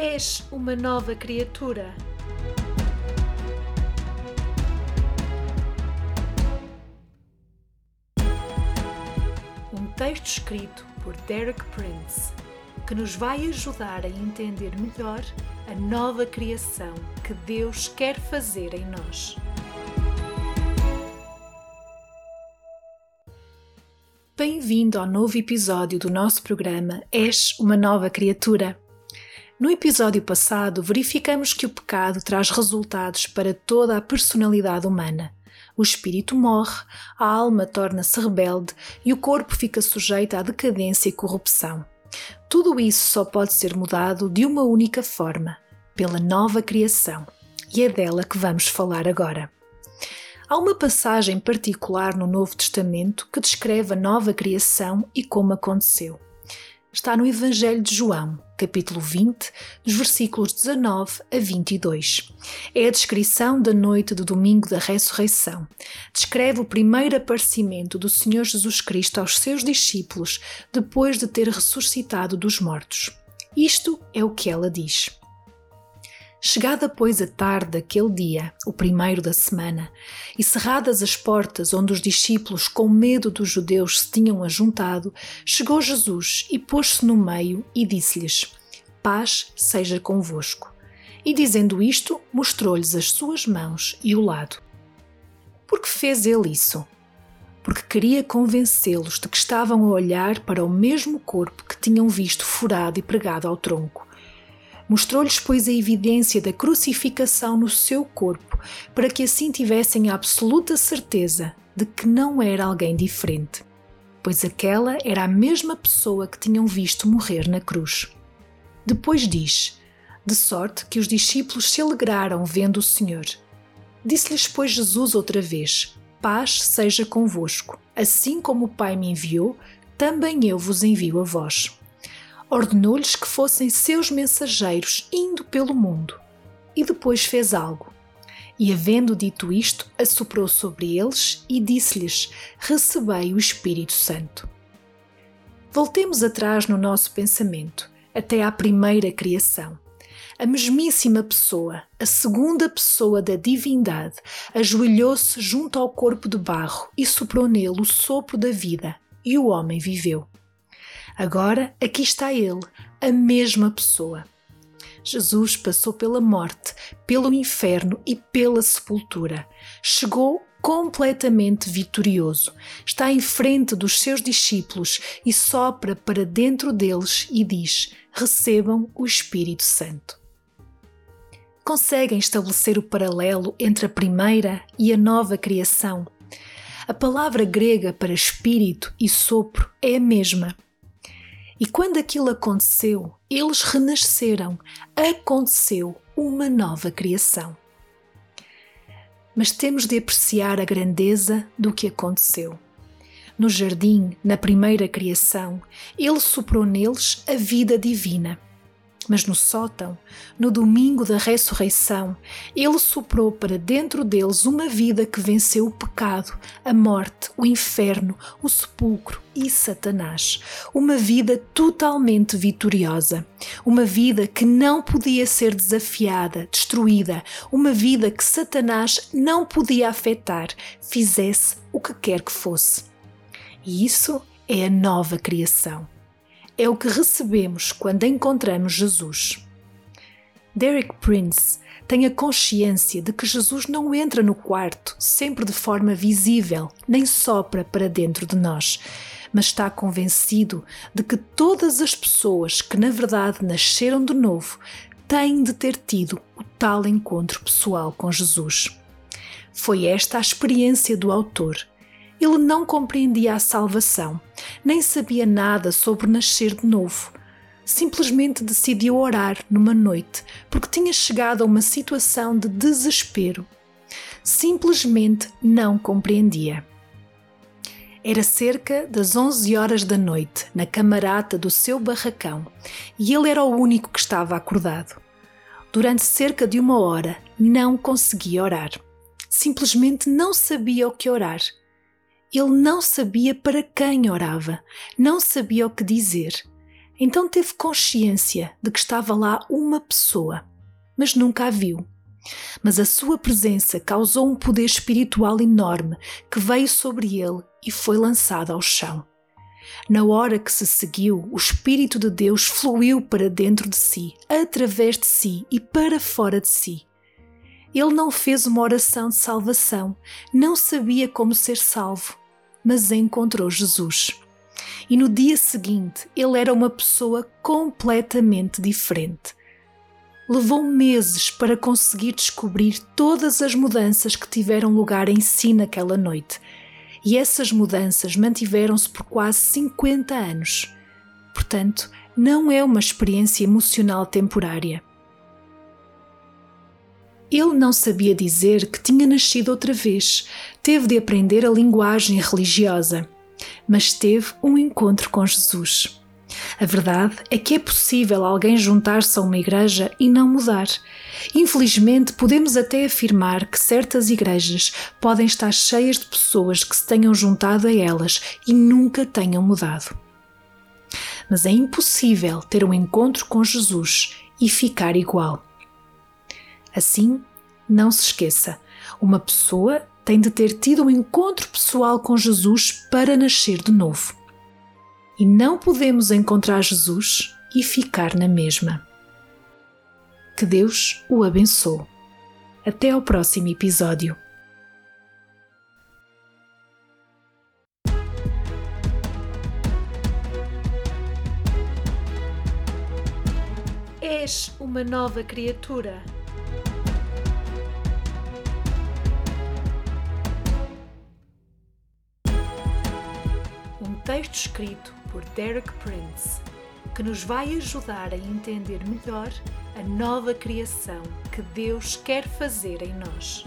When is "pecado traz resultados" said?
31.68-33.26